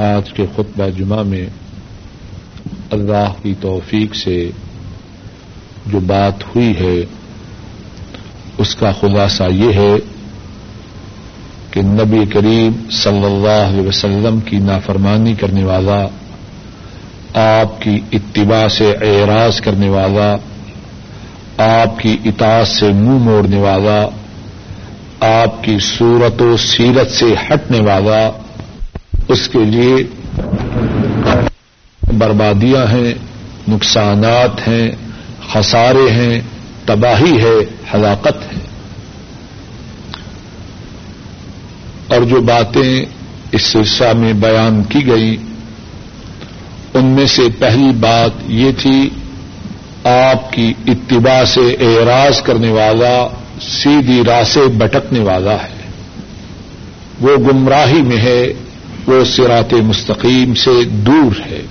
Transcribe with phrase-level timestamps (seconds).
[0.00, 1.46] آج کے خطبہ جمعہ میں
[2.90, 4.50] اللہ کی توفیق سے
[5.86, 7.04] جو بات ہوئی ہے،
[8.58, 9.96] اس کا خلاصہ یہ ہے
[11.70, 16.00] کہ نبی کریم صلی اللہ علیہ وسلم کی نافرمانی کرنے والا،
[17.34, 20.34] آپ کی اتباع سے اعراض کرنے والا،
[21.58, 23.98] آپ کی اطاعت سے منہ موڑنے والا،
[25.20, 28.30] آپ کی صورت و سیرت سے ہٹنے والا
[29.30, 29.94] اس کے لیے
[32.12, 33.14] بربادیاں ہیں،
[33.68, 34.90] نقصانات ہیں،
[35.52, 36.40] خسارے ہیں،
[36.86, 37.56] تباہی ہے،
[37.94, 38.60] ہلاکت ہے۔
[42.08, 43.06] اور جو باتیں
[43.52, 45.36] اس سلسلہ میں بیان کی گئی
[46.94, 49.10] ان میں سے پہلی بات یہ تھی،
[50.04, 53.28] آپ کی اتباع سے اعراض کرنے والا،
[53.60, 55.80] سیدھی راہ سے بٹکنے والا ہے۔
[57.20, 58.52] وہ گمراہی میں ہے
[59.06, 61.62] وہ سرات مستقیم سے دور ہے۔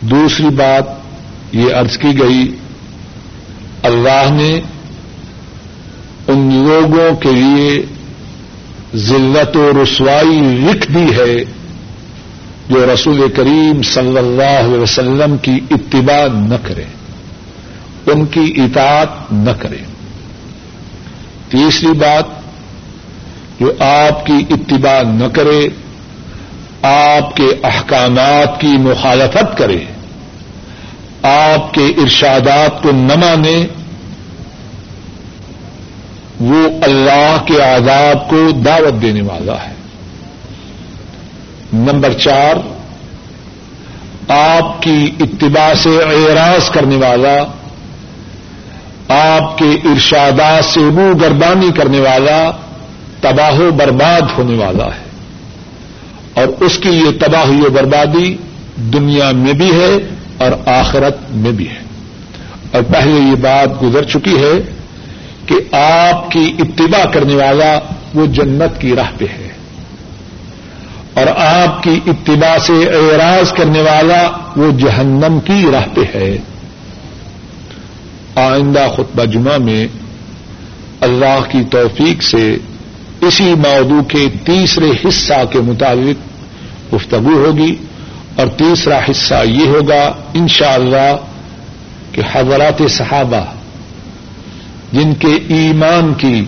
[0.00, 0.84] دوسری بات
[1.52, 2.54] یہ عرض کی گئی،
[3.82, 4.60] اللہ نے
[6.28, 7.86] ان لوگوں کے لیے
[8.96, 11.44] ذلت و رسوائی لکھ دی ہے
[12.68, 16.84] جو رسول کریم صلی اللہ علیہ وسلم کی اتباع نہ کرے
[18.06, 19.78] ان کی اطاعت نہ کرے
[21.48, 22.35] تیسری بات
[23.60, 25.68] جو آپ کی اتباع نہ کرے،
[26.82, 29.84] آپ کے احکامات کی مخالفت کرے،
[31.22, 33.66] آپ کے ارشادات کو نہ مانے،
[36.40, 39.72] وہ اللہ کے آداب کو دعوت دینے والا ہے۔
[41.72, 42.54] نمبر چار،
[44.28, 47.36] آپ کی اتباع سے اعراض کرنے والا،
[49.08, 52.50] آپ کے ارشادات سے منہ گردانی کرنے والا
[53.30, 55.06] تباہ و برباد ہونے والا ہے۔
[56.34, 58.36] اور اس کی یہ تباہی و بربادی
[58.76, 59.98] دنیا میں بھی ہے
[60.38, 61.80] اور آخرت میں بھی ہے۔
[62.72, 64.74] اور پہلے یہ بات گزر چکی ہے
[65.46, 67.78] کہ آپ کی اتباع کرنے والا
[68.14, 69.48] وہ جنت کی راہ پہ ہے۔
[71.14, 74.22] اور آپ کی اتباع سے اعراض کرنے والا
[74.56, 76.38] وہ جہنم کی راہ پہ ہے۔
[78.34, 79.88] آئندہ خطبہ جمعہ میں
[81.00, 82.56] اللہ کی توفیق سے
[83.20, 87.76] اسی موضوع کے تیسرے حصہ کے مطابق گفتگو ہوگی
[88.36, 93.44] اور تیسرا حصہ یہ ہوگا انشاءاللہ اللہ کہ حضرات صحابہ
[94.92, 96.44] جن کے ایمان کی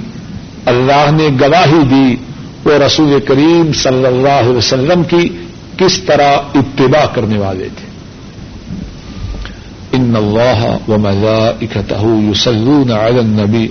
[0.67, 2.17] اللہ نے گواہی دی
[2.65, 5.29] وہ رسول کریم صلی اللہ علیہ وسلم کی
[5.77, 7.87] کس طرح اتباع کرنے والے تھے۔
[9.93, 11.51] ان اللہ و مزا
[12.31, 13.71] يصلون على النبي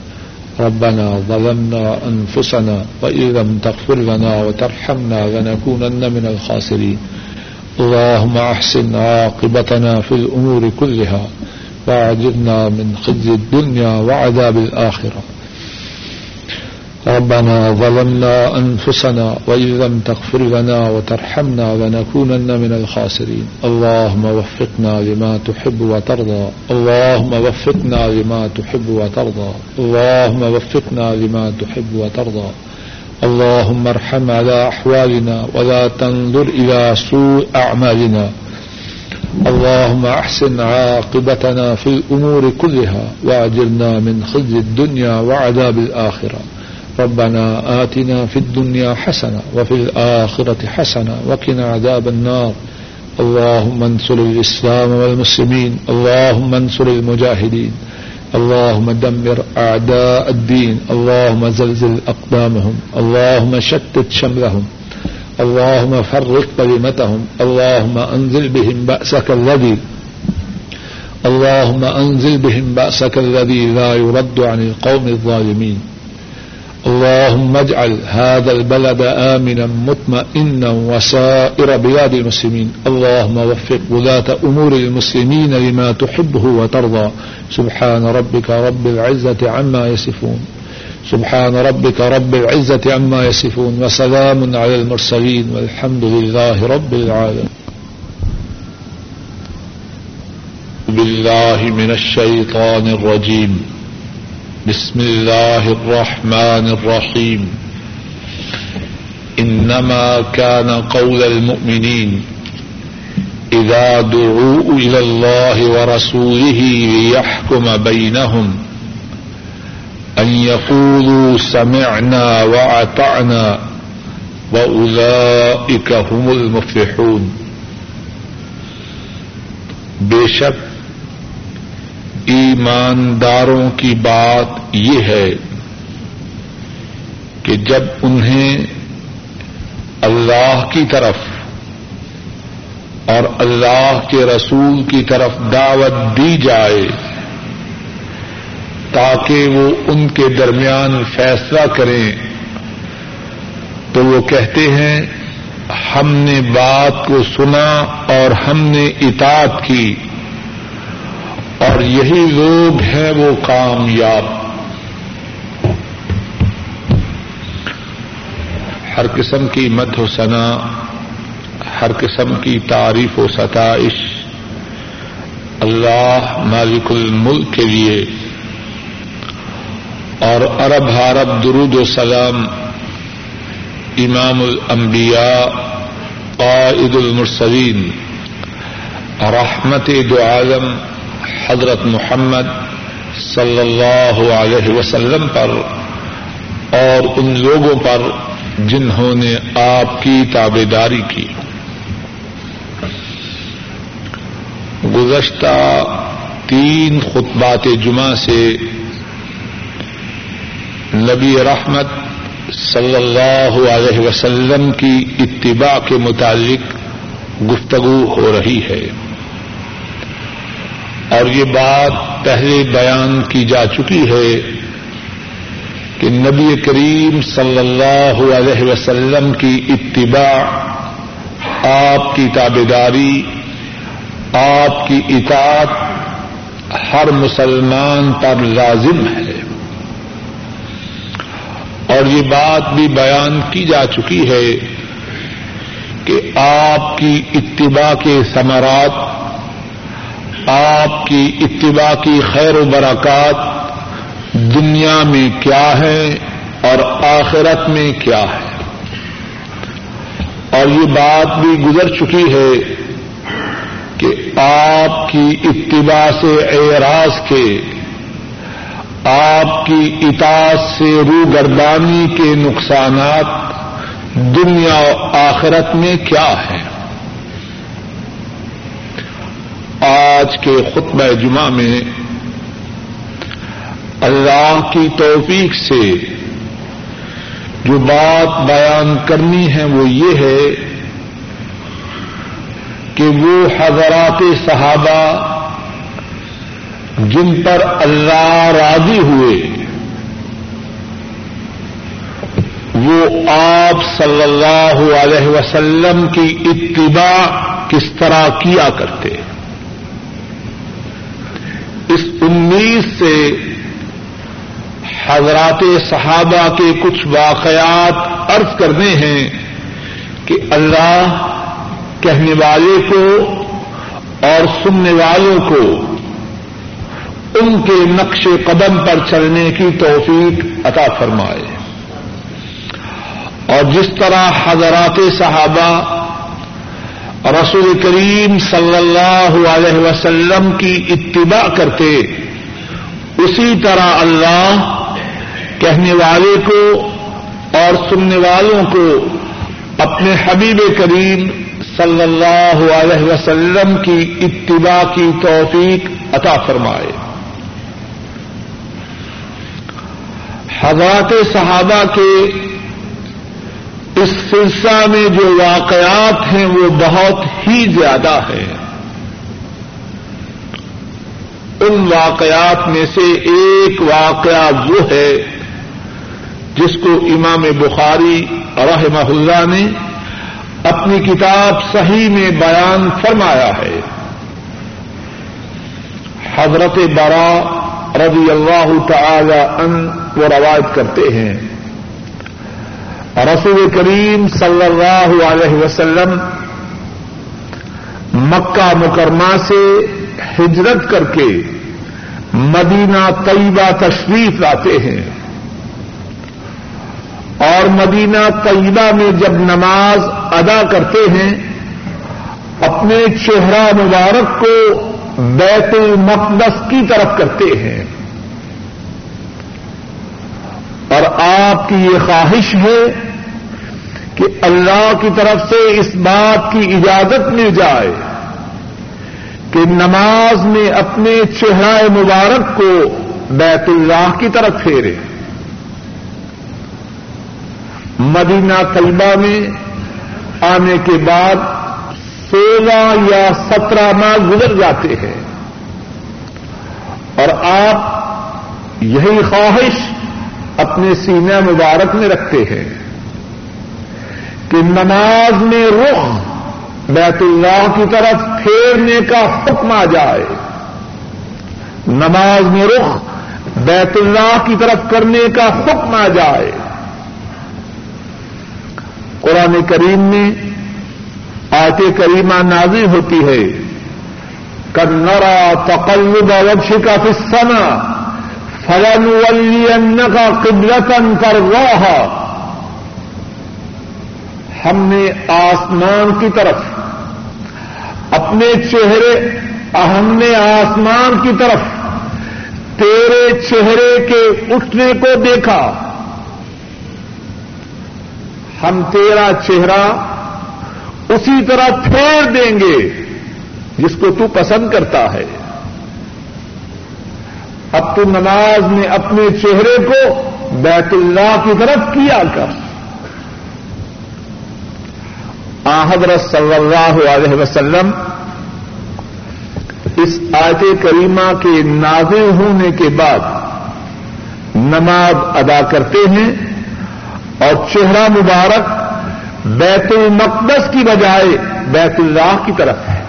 [0.65, 6.97] ربنا ظلمنا أنفسنا وإن لم تغفر لنا وترحمنا لنكونن من الخاسرين.
[7.79, 11.23] اللهم أحسن عاقبتنا في الأمور كلها
[11.87, 15.21] وعجبنا من خزي الدنيا وعذاب الآخرة.
[17.07, 23.45] ربنا ظلمنا أنفسنا وإن لم تغفر لنا وترحمنا لنكونن من الخاسرين.
[23.63, 26.45] اللهم وفقنا لما تحب وترضى.
[26.71, 29.51] اللهم وفقنا لما تحب وترضى.
[29.79, 32.49] اللهم وفقنا لما تحب وترضى.
[33.23, 38.29] اللهم ارحم على أحوالنا ولا تنظر إلى سوء أعمالنا.
[39.47, 46.39] اللهم احسن عاقبتنا في الامور كلها واجرنا من خزي الدنيا وعذاب الاخره
[46.99, 52.53] ربنا آتنا في الدنيا حسنه وفي الاخره حسنه وقنا عذاب النار.
[53.19, 55.79] اللهم انصر الاسلام والمسلمين.
[55.89, 57.71] اللهم انصر المجاهدين.
[58.35, 60.79] اللهم دمر اعداء الدين.
[60.91, 64.63] اللهم زلزل اقدامهم اللهم شتت شملهم.
[65.39, 67.21] اللهم فرق كلمتهم.
[67.41, 69.77] اللهم أنزل بهم بأسك الذي
[71.25, 75.90] اللهم أنزل بهم بأسك الذي لا يرد عن القوم الظالمين.
[76.87, 82.71] اللهم اجعل هذا البلد آمنا، مطمئنا وسائر بلاد المسلمين.
[82.87, 87.11] اللهم وفق ولاة أمور المسلمين لما تحبه وترضى.
[87.51, 90.39] سبحان ربك رب العزة عما يصفون.
[91.11, 93.83] سبحان ربك رب العزة عما يصفون.
[93.83, 95.45] وسلام على المرسلين.
[95.55, 97.49] والحمد لله رب العالمين.
[100.89, 103.80] بالله من الشيطان الرجيم.
[104.67, 107.49] بسم الله الرحمن الرحيم.
[109.39, 112.21] إنما كان قول المؤمنين
[113.53, 116.59] إذا دعوا إلى الله ورسوله
[116.93, 118.55] ليحكم بينهم
[120.19, 123.59] أن يقولوا سمعنا وأطعنا
[124.53, 127.23] وأولئك هم المفلحون.
[130.01, 130.70] بے شک
[132.25, 135.29] ایمانداروں کی بات یہ ہے
[137.43, 138.57] کہ جب انہیں
[140.01, 141.15] اللہ کی طرف
[143.09, 146.81] اور اللہ کے رسول کی طرف دعوت دی جائے
[148.91, 152.11] تاکہ وہ ان کے درمیان فیصلہ کریں،
[153.93, 155.01] تو وہ کہتے ہیں،
[155.95, 159.95] ہم نے بات کو سنا اور ہم نے اطاعت کی۔
[161.81, 164.25] اور یہی لوگ ہیں وہ کامیاب۔
[168.97, 170.57] ہر قسم کی مد و ثنا،
[171.81, 174.25] ہر قسم کی تعریف و ستائش۔
[175.59, 178.05] اللہ مالک الملک کے لیے۔
[180.19, 182.47] اور عرب حرب، درود و سلام۔
[183.97, 185.45] امام الانبیاء،
[186.37, 187.91] قائد المرسلین۔
[189.21, 190.90] رحمت دو عالم۔
[191.47, 192.47] حضرت محمد
[193.19, 195.49] صلی اللہ علیہ وسلم پر
[196.71, 198.01] اور ان لوگوں پر
[198.67, 201.25] جنہوں نے آپ کی تابے داری کی۔
[204.85, 205.83] گزشتہ
[206.45, 208.57] تین خطبات جمعہ سے
[210.93, 211.87] نبی رحمت
[212.53, 216.75] صلی اللہ علیہ وسلم کی اتباع کے متعلق
[217.51, 218.81] گفتگو ہو رہی ہے۔
[221.11, 224.41] اور یہ بات پہلے بیان کی جا چکی ہے
[225.99, 230.43] کہ نبی کریم صلی اللہ علیہ وسلم کی اتباع،
[231.69, 233.21] آپ کی تابے داری
[234.33, 235.67] آپ کی اطاعت
[236.93, 239.31] ہر مسلمان پر لازم ہے۔
[241.95, 244.57] اور یہ بات بھی بیان کی جا چکی ہے
[246.05, 249.20] کہ آپ کی اتباع کے ثمرات
[250.47, 253.35] آپ کی اتباع کی خیر و برکات
[254.33, 256.17] دنیا میں کیا ہے
[256.61, 258.51] اور آخرت میں کیا ہے؟
[260.49, 262.75] اور یہ بات بھی گزر چکی ہے
[263.97, 267.61] کہ آپ کی اتباع سے اعراض کے،
[269.03, 273.25] آپ کی اطاعت سے روگردانی کے نقصانات
[274.13, 276.80] دنیا و آخرت میں کیا ہے
[279.81, 281.81] آج کے خطبہ جمعہ میں
[284.01, 285.97] اللہ کی توفیق سے
[287.65, 290.55] جو بات بیان کرنی ہے وہ یہ ہے
[292.95, 295.27] کہ وہ حضرات صحابہ
[296.97, 299.65] جن پر اللہ راضی ہوئے،
[302.75, 307.25] وہ آپ صلی اللہ علیہ وسلم کی اتباع
[307.69, 309.09] کس طرح کیا کرتے؟
[311.93, 313.15] اس امید سے
[315.07, 319.29] حضرات صحابہ کے کچھ واقعات عرض کرنے ہیں
[320.25, 321.27] کہ اللہ
[322.01, 323.05] کہنے والے کو
[324.25, 325.63] اور سننے والوں کو
[327.41, 331.45] ان کے نقش قدم پر چلنے کی توفیق عطا فرمائے
[333.47, 336.00] اور جس طرح حضرات صحابہ
[337.25, 341.99] رسول کریم صلی اللہ علیہ وسلم کی اتباع کرتے،
[343.17, 344.83] اسی طرح اللہ
[345.59, 346.89] کہنے والے کو
[347.57, 349.07] اور سننے والوں کو
[349.77, 351.29] اپنے حبیب کریم
[351.77, 356.91] صلی اللہ علیہ وسلم کی اتباع کی توفیق عطا فرمائے۔
[360.59, 362.31] حضرات صحابہ کے
[364.01, 368.53] اس سلسلہ میں جو واقعات ہیں وہ بہت ہی زیادہ ہیں۔
[371.59, 375.17] ان واقعات میں سے ایک واقعہ وہ ہے
[376.55, 378.25] جس کو امام بخاری
[378.57, 379.67] رحمہ اللہ نے
[380.63, 383.79] اپنی کتاب صحیح میں بیان فرمایا ہے۔
[386.35, 387.43] حضرت برا
[387.95, 391.50] رضی اللہ تعالی ان وہ روایت کرتے ہیں۔
[393.17, 396.17] رسول کریم صلی اللہ علیہ وسلم
[398.13, 399.85] مکہ مکرمہ سے
[400.39, 401.41] ہجرت کر کے
[402.33, 405.09] مدینہ طیبہ تشریف لاتے ہیں۔
[407.37, 411.33] اور مدینہ طیبہ میں جب نماز ادا کرتے ہیں،
[412.61, 414.87] اپنے چہرہ مبارک کو
[415.17, 417.83] بیت المقدس کی طرف کرتے ہیں
[420.87, 422.93] اور آپ کی یہ خواہش ہے
[424.15, 427.93] کہ اللہ کی طرف سے اس بات کی اجازت مل جائے
[429.51, 432.97] کہ نماز میں اپنے چہرہ مبارک کو
[433.29, 434.95] بیت اللہ کی طرف پھیرے۔
[437.99, 439.49] مدینہ طیبہ میں
[440.41, 441.35] آنے کے بعد
[442.31, 445.21] سولہ یا سترہ ماہ گزر جاتے ہیں
[447.15, 448.01] اور آپ
[448.83, 449.90] یہی خواہش
[450.57, 452.69] اپنے سینہ مبارک میں رکھتے ہیں
[454.49, 456.19] کہ نماز میں رخ
[456.89, 460.25] بیت اللہ کی طرف پھیرنے کا حکم آ جائے۔
[461.87, 462.97] نماز میں رخ
[463.57, 466.51] بیت اللہ کی طرف کرنے کا حکم آ جائے۔
[469.21, 470.31] قرآن کریم میں
[471.51, 473.61] آتے کریمہ نازی ہوتی ہے۔
[474.73, 477.90] کنرا تقلب وبش کا فسنا
[478.65, 482.17] فلن ولین کا قدرتن کر رہا
[484.65, 486.79] ہم نے آسمان کی طرف،
[488.11, 489.37] اپنے چہرے،
[489.73, 491.59] ہم نے آسمان کی طرف،
[492.79, 495.71] تیرے چہرے کے اٹھنے کو دیکھا۔
[498.63, 500.07] ہم تیرا چہرہ
[501.09, 503.03] اسی طرح پھیر دیں گے،
[503.77, 505.25] جس کو تو پسند کرتا ہے۔
[507.73, 512.45] اب تو نماز میں اپنے چہرے کو بیت اللہ کی طرف کیا کر۔
[515.65, 517.91] حضرت صلی اللہ علیہ وسلم
[519.97, 523.19] اس آیت کریمہ کے نازل ہونے کے بعد
[524.55, 526.31] نماز ادا کرتے ہیں
[527.37, 528.69] اور چہرہ مبارک
[529.45, 531.37] بیت المقدس کی بجائے
[531.67, 533.00] بیت اللہ کی طرف ہے۔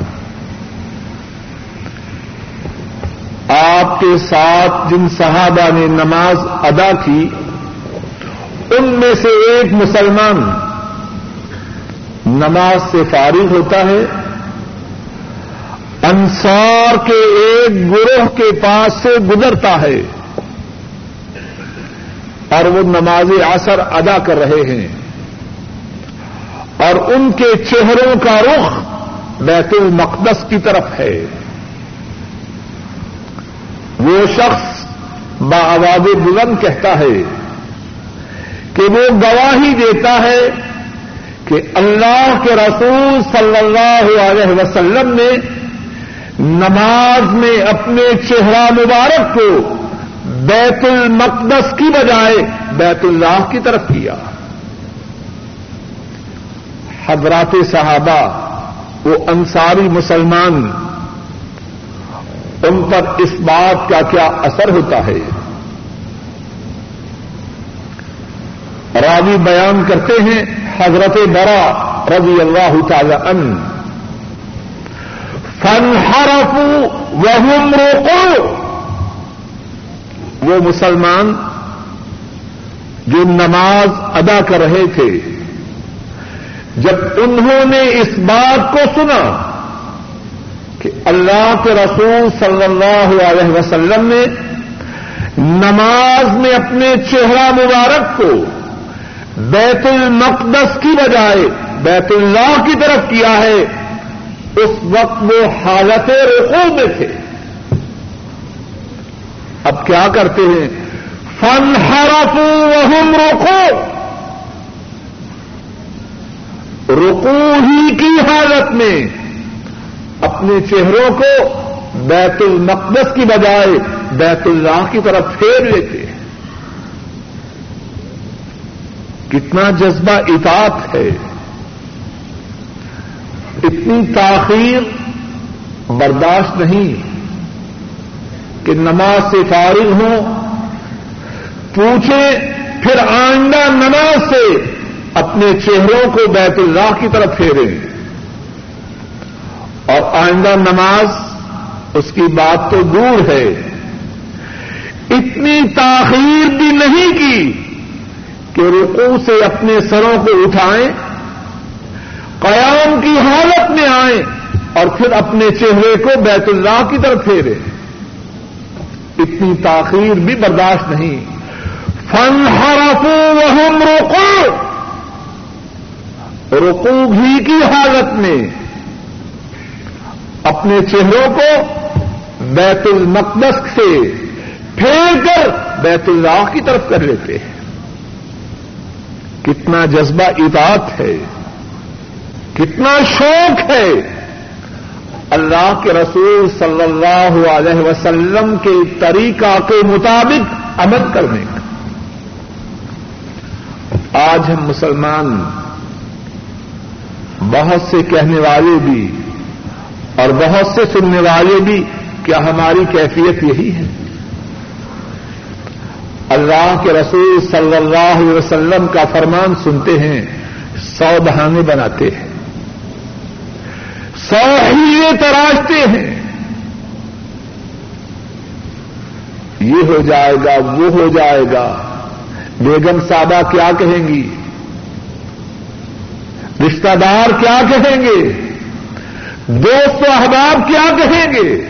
[3.59, 7.29] آپ کے ساتھ جن صحابہ نے نماز ادا کی،
[8.71, 10.51] ان میں سے ایک مسلمان
[12.27, 14.05] نماز سے فارغ ہوتا ہے۔
[16.03, 20.03] انصار کے ایک گروہ کے پاس سے گزرتا ہے۔
[22.49, 24.89] اور وہ نماز اثر ادا کر رہے ہیں۔
[26.77, 28.79] اور ان کے چہروں کا رخ
[29.43, 31.27] بیت المقدس کی طرف ہے۔
[33.99, 34.83] وہ شخص
[35.53, 37.23] آواز بلند کہتا ہے
[38.75, 40.49] کہ وہ گواہی دیتا ہے
[41.45, 45.37] کہ اللہ کے رسول صلی اللہ علیہ وسلم نے
[46.39, 49.77] نماز میں اپنے چہرہ مبارک کو
[50.25, 52.37] بیت المقدس کی بجائے
[52.77, 54.15] بیت اللہ کی طرف کیا۔
[57.07, 58.49] حضرات صحابہ،
[59.05, 60.71] وہ انصاری مسلمان
[62.69, 65.19] ان پر اس بات کا کیا اثر ہوتا ہے؟
[68.95, 70.42] راوی بیان کرتے ہیں
[70.78, 71.62] حضرت برا
[72.09, 73.54] رضی اللہ تعالی ان
[75.62, 78.54] فن ہرفو وہم روکو
[80.42, 81.33] وہ مسلمان
[83.07, 85.09] جو نماز ادا کر رہے تھے،
[86.76, 89.52] جب انہوں نے اس بات کو سنا
[90.83, 94.25] کہ اللہ کے رسول صلی اللہ علیہ وسلم نے
[95.39, 98.45] نماز میں اپنے چہرہ مبارک کو
[99.37, 101.49] بیت المقدس کی بجائے
[101.83, 103.65] بیت اللہ کی طرف کیا ہے،
[104.57, 107.07] اس وقت وہ حالت رخو میں تھے۔
[109.65, 110.69] اب کیا کرتے ہیں؟
[111.41, 113.81] فن ہرفو وہم روکو
[116.89, 119.22] رکو ہی کی حالت میں
[120.23, 121.62] اپنے چہروں کو
[121.95, 123.67] بیت المقدس کی بجائے
[124.12, 126.12] بیت اللہ کی طرف پھیر لیتے ہیں۔
[129.29, 131.09] کتنا جذبہ اطاعت ہے۔
[133.62, 134.83] اتنی تاخیر
[135.93, 136.95] برداشت نہیں
[138.67, 140.47] کہ نماز سے فارغ ہوں،
[141.75, 142.52] پوچھیں،
[142.83, 144.75] پھر آئندہ نماز سے
[145.14, 147.92] اپنے چہروں کو بیت اللہ کی طرف پھیرے
[149.93, 151.07] اور آئندہ نماز
[151.95, 153.69] اس کی بات تو دور ہے۔
[155.11, 157.53] اتنی تاخیر بھی نہیں کی
[158.55, 160.89] کہ رقو سے اپنے سروں کو اٹھائیں،
[162.41, 164.23] قیام کی حالت میں آئیں
[164.73, 167.55] اور پھر اپنے چہرے کو بیت اللہ کی طرف پھیرے۔
[169.19, 171.25] اتنی تاخیر بھی برداشت نہیں۔
[172.11, 174.57] فن ہرفو وہم روکو
[176.57, 178.62] رکو بھی کی حالت میں۔
[180.43, 181.63] اپنے چہروں کو
[182.41, 184.13] بیت المقدس سے
[184.75, 185.49] پھیر کر
[185.83, 187.53] بیت اللہ کی طرف کر لیتے ہیں۔
[189.43, 191.17] کتنا جذبہ اطاعت ہے۔
[192.55, 194.15] کتنا شوق ہے۔
[195.31, 201.59] اللہ کے رسول صلی اللہ علیہ وسلم کے طریقہ کے مطابق عمل کرنے کا۔
[204.33, 205.45] آج ہم مسلمان
[207.41, 209.22] بہت سے کہنے والے بھی
[210.23, 211.85] اور بہت سے سننے والے بھی
[212.25, 213.83] کیا ہماری کیفیت یہی ہے؟
[216.29, 220.26] اللہ کے رسول صلی اللہ علیہ وسلم کا فرمان سنتے ہیں،
[220.83, 222.29] سو بہانے بناتے ہیں۔
[224.17, 226.23] سو ہیلے تراشتے ہیں۔
[229.61, 231.83] یہ ہو جائے گا، وہ ہو جائے گا۔
[232.61, 234.29] بیگم صاحبہ کیا کہیں گی؟
[236.67, 238.52] رشتہ دار کیا کہیں گے؟
[239.49, 241.69] دوست و احباب کیا کہیں گے؟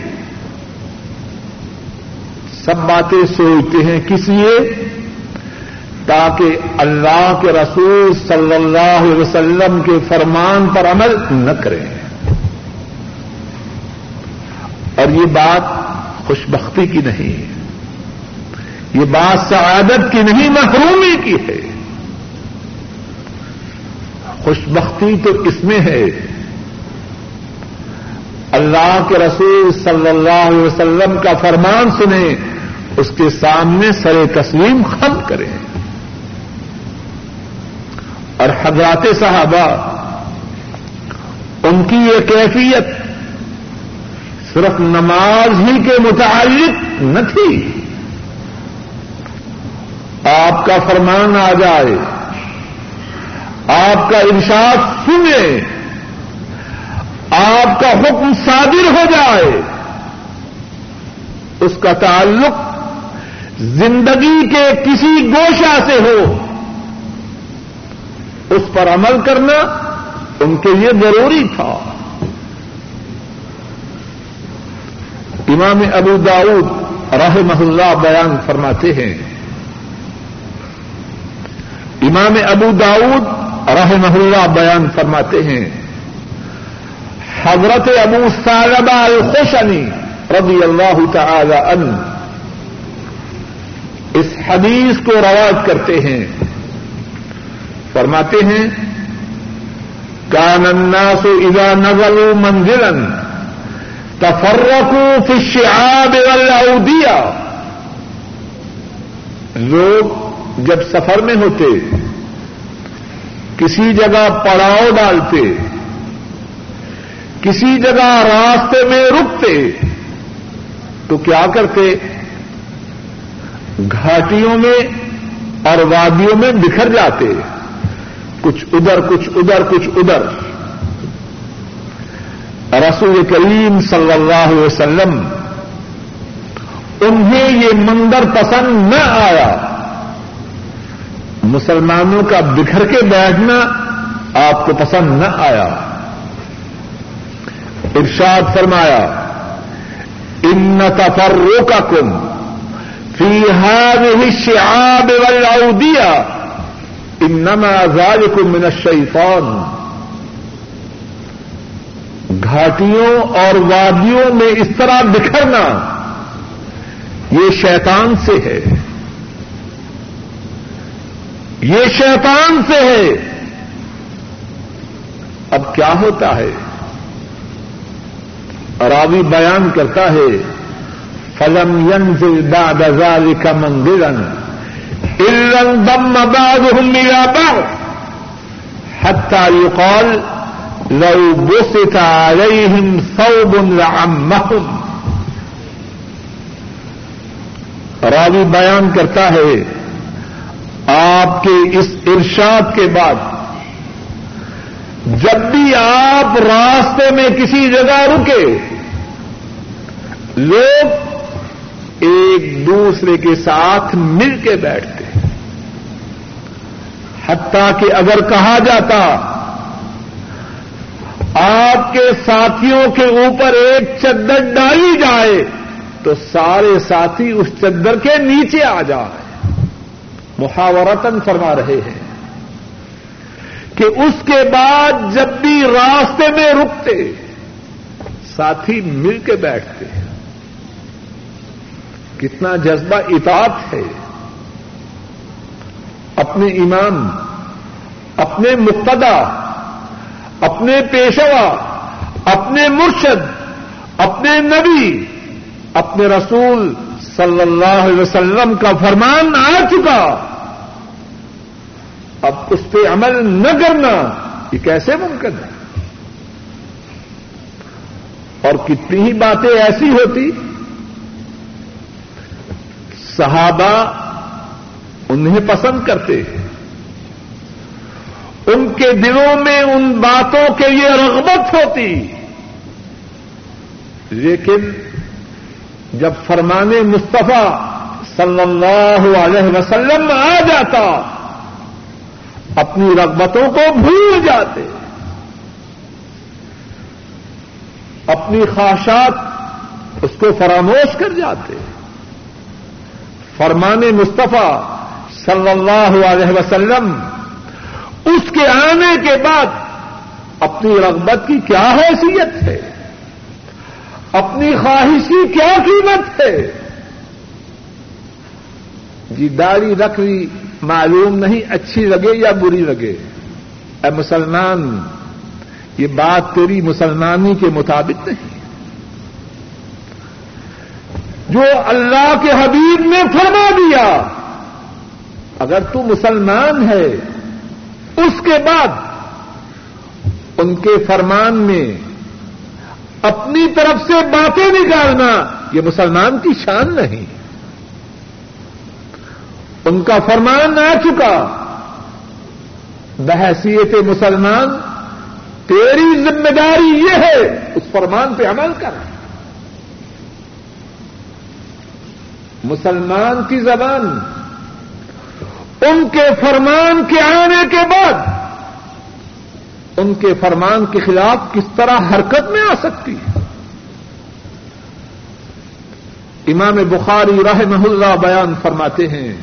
[2.63, 4.89] سب باتیں سوچتے ہیں کس لیے؟
[6.05, 11.85] تاکہ اللہ کے رسول صلی اللہ علیہ وسلم کے فرمان پر عمل نہ کریں۔
[14.95, 15.61] اور یہ بات
[16.27, 17.45] خوشبختی کی نہیں ہے۔
[18.93, 21.71] یہ بات سعادت کی نہیں، محرومی کی ہے۔
[24.43, 26.05] خوشبختی تو اس میں ہے۔
[28.53, 32.35] اللہ کے رسول صلی اللہ علیہ وسلم کا فرمان سنیں،
[32.97, 35.57] اس کے سامنے سر تسلیم خم کریں۔
[38.37, 39.69] اور حضرات صحابہ،
[41.63, 42.87] ان کی یہ کیفیت
[44.53, 47.71] صرف نماز ہی کے متعلق نہ تھی۔
[50.29, 51.95] آپ کا فرمان آ جائے،
[53.67, 55.72] آپ کا ارشاد سنیں۔
[57.35, 59.51] آپ کا حکم صادر ہو جائے
[61.59, 62.61] اس کا تعلق
[63.77, 66.19] زندگی کے کسی گوشہ سے ہو
[68.49, 69.57] اس پر عمل کرنا
[70.39, 71.73] ان کے لیے ضروری تھا
[75.47, 79.13] امام ابو داؤد راہ اللہ بیان فرماتے ہیں
[82.01, 83.25] امام ابو داؤد
[83.69, 85.63] راہ اللہ بیان فرماتے ہیں
[87.45, 89.89] حضرت ابو سالبہ الخوشنی
[90.29, 91.91] رضی اللہ تعالی عنہ
[94.13, 96.25] اس حدیث کو رواج کرتے ہیں۔
[97.93, 98.67] فرماتے ہیں،
[100.29, 102.91] کان الناس اذا نزلوا منزلا
[104.19, 107.19] تفرقوا في الشعاب والاودية
[109.55, 110.03] لوگ
[110.57, 111.65] جب سفر میں ہوتے،
[113.57, 115.41] کسی جگہ پڑاؤ ڈالتے
[117.43, 119.71] کسی جگہ راستے میں رکتے
[121.07, 121.95] تو کیا کرتے؟
[123.91, 124.87] گھاٹیوں میں
[125.69, 127.33] اور وادیوں میں بکھر جاتے،
[128.41, 130.21] کچھ ادھر کچھ ادھر کچھ ادھر۔
[132.79, 135.27] رسول کریم صلی اللہ علیہ وسلم،
[137.01, 139.57] انہیں یہ منظر پسند نہ آیا۔
[141.43, 143.55] مسلمانوں کا بکھر کے بیٹھنا
[144.49, 145.92] آپ کو پسند نہ آیا۔
[147.95, 149.29] ارشاد فرمایا،
[150.43, 152.29] ان تفرو کا کم
[153.17, 156.21] فی هذه الشعاب والعودية
[157.21, 159.73] انما ذلكم من الشیطان.
[162.43, 165.93] گھاٹیوں اور وادیوں میں اس طرح بکھرنا
[167.31, 168.59] یہ شیطان سے ہے۔
[171.61, 173.29] یہ شیطان سے ہے۔
[175.51, 176.49] اب کیا ہوتا ہے؟
[178.89, 180.31] راوی بیان کرتا ہے،
[181.37, 184.09] فلم ينزل بعد ذلك منزلا
[185.19, 187.63] إلا انضم بعضهم إلى بعض
[189.03, 190.07] حتى يقال
[190.91, 194.65] لو بسط عليهم ثوب لعمهم۔
[198.11, 199.63] راوی بیان کرتا ہے،
[200.87, 203.15] آپ کے اس ارشاد کے بعد،
[205.05, 208.57] جب بھی آپ راستے میں کسی جگہ رکے
[210.37, 215.03] لوگ ایک دوسرے کے ساتھ مل کے بیٹھتے
[217.27, 218.97] حتیٰ کہ اگر کہا جاتا،
[221.41, 225.43] آپ کے ساتھیوں کے اوپر ایک چدر ڈالی جائے
[226.03, 229.51] تو سارے ساتھی اس چدر کے نیچے آ جائے
[230.37, 231.99] محاورتن فرما رہے ہیں
[233.77, 237.11] کہ اس کے بعد جب بھی راستے میں رکتے،
[238.35, 239.85] ساتھی مل کے بیٹھتے
[242.23, 243.81] کتنا جذبہ اطاعت ہے۔
[246.15, 247.09] اپنے امام،
[248.17, 249.39] اپنے مقتدا
[250.41, 251.55] اپنے پیشوا،
[252.25, 253.43] اپنے مرشد،
[253.97, 255.05] اپنے نبی،
[255.73, 256.73] اپنے رسول
[257.17, 260.15] صلی اللہ علیہ وسلم کا فرمان آ چکا۔
[262.21, 264.13] اب اس پہ عمل نہ کرنا،
[264.51, 265.49] یہ کیسے ممکن ہے؟
[268.41, 270.31] اور کتنی ہی باتیں ایسی ہوتی
[273.17, 273.91] صحابہ
[275.09, 276.47] انہیں پسند کرتے ہیں۔
[278.45, 282.07] ان کے دلوں میں ان باتوں کے لیے رغبت ہوتی۔
[284.09, 284.89] لیکن
[285.93, 287.59] جب فرمان مصطفیٰ
[288.15, 291.01] صلی اللہ علیہ وسلم آ جاتا،
[292.55, 294.67] اپنی رغبتوں کو بھول جاتے۔
[298.07, 299.13] اپنی خواہشات
[300.01, 301.53] اس کو فراموش کر جاتے۔
[303.37, 304.61] فرمان مصطفیٰ
[305.25, 306.99] صلی اللہ علیہ وسلم،
[308.05, 309.45] اس کے آنے کے بعد
[310.39, 312.61] اپنی رغبت کی کیا حیثیت ہے؟
[314.11, 316.51] اپنی خواہش کی کیا قیمت ہے؟
[319.11, 320.27] جی داڑھی رکھ لی
[320.61, 322.95] معلوم نہیں، اچھی لگے یا بری لگے؟
[323.83, 324.79] اے مسلمان،
[325.77, 328.32] یہ بات تیری مسلمانی کے مطابق نہیں۔
[331.33, 334.07] جو اللہ کے حبیب نے فرما دیا۔
[335.39, 336.85] اگر تو مسلمان ہے،
[337.97, 338.67] اس کے بعد
[340.37, 341.77] ان کے فرمان میں
[343.01, 347.05] اپنی طرف سے باتیں نکالنا یہ مسلمان کی شان نہیں۔
[349.65, 351.45] ان کا فرمان آ چکا۔
[352.99, 354.57] بحثیت مسلمان،
[355.47, 358.92] تیری ذمہ داری یہ ہے، اس فرمان پہ عمل کر۔
[362.43, 363.99] مسلمان کی زبان،
[365.61, 367.93] ان کے فرمان کے آنے کے بعد،
[369.77, 373.19] ان کے فرمان کے خلاف کس طرح حرکت میں آ سکتی ہے؟
[376.27, 379.15] امام بخاری رحمہ اللہ بیان فرماتے ہیں،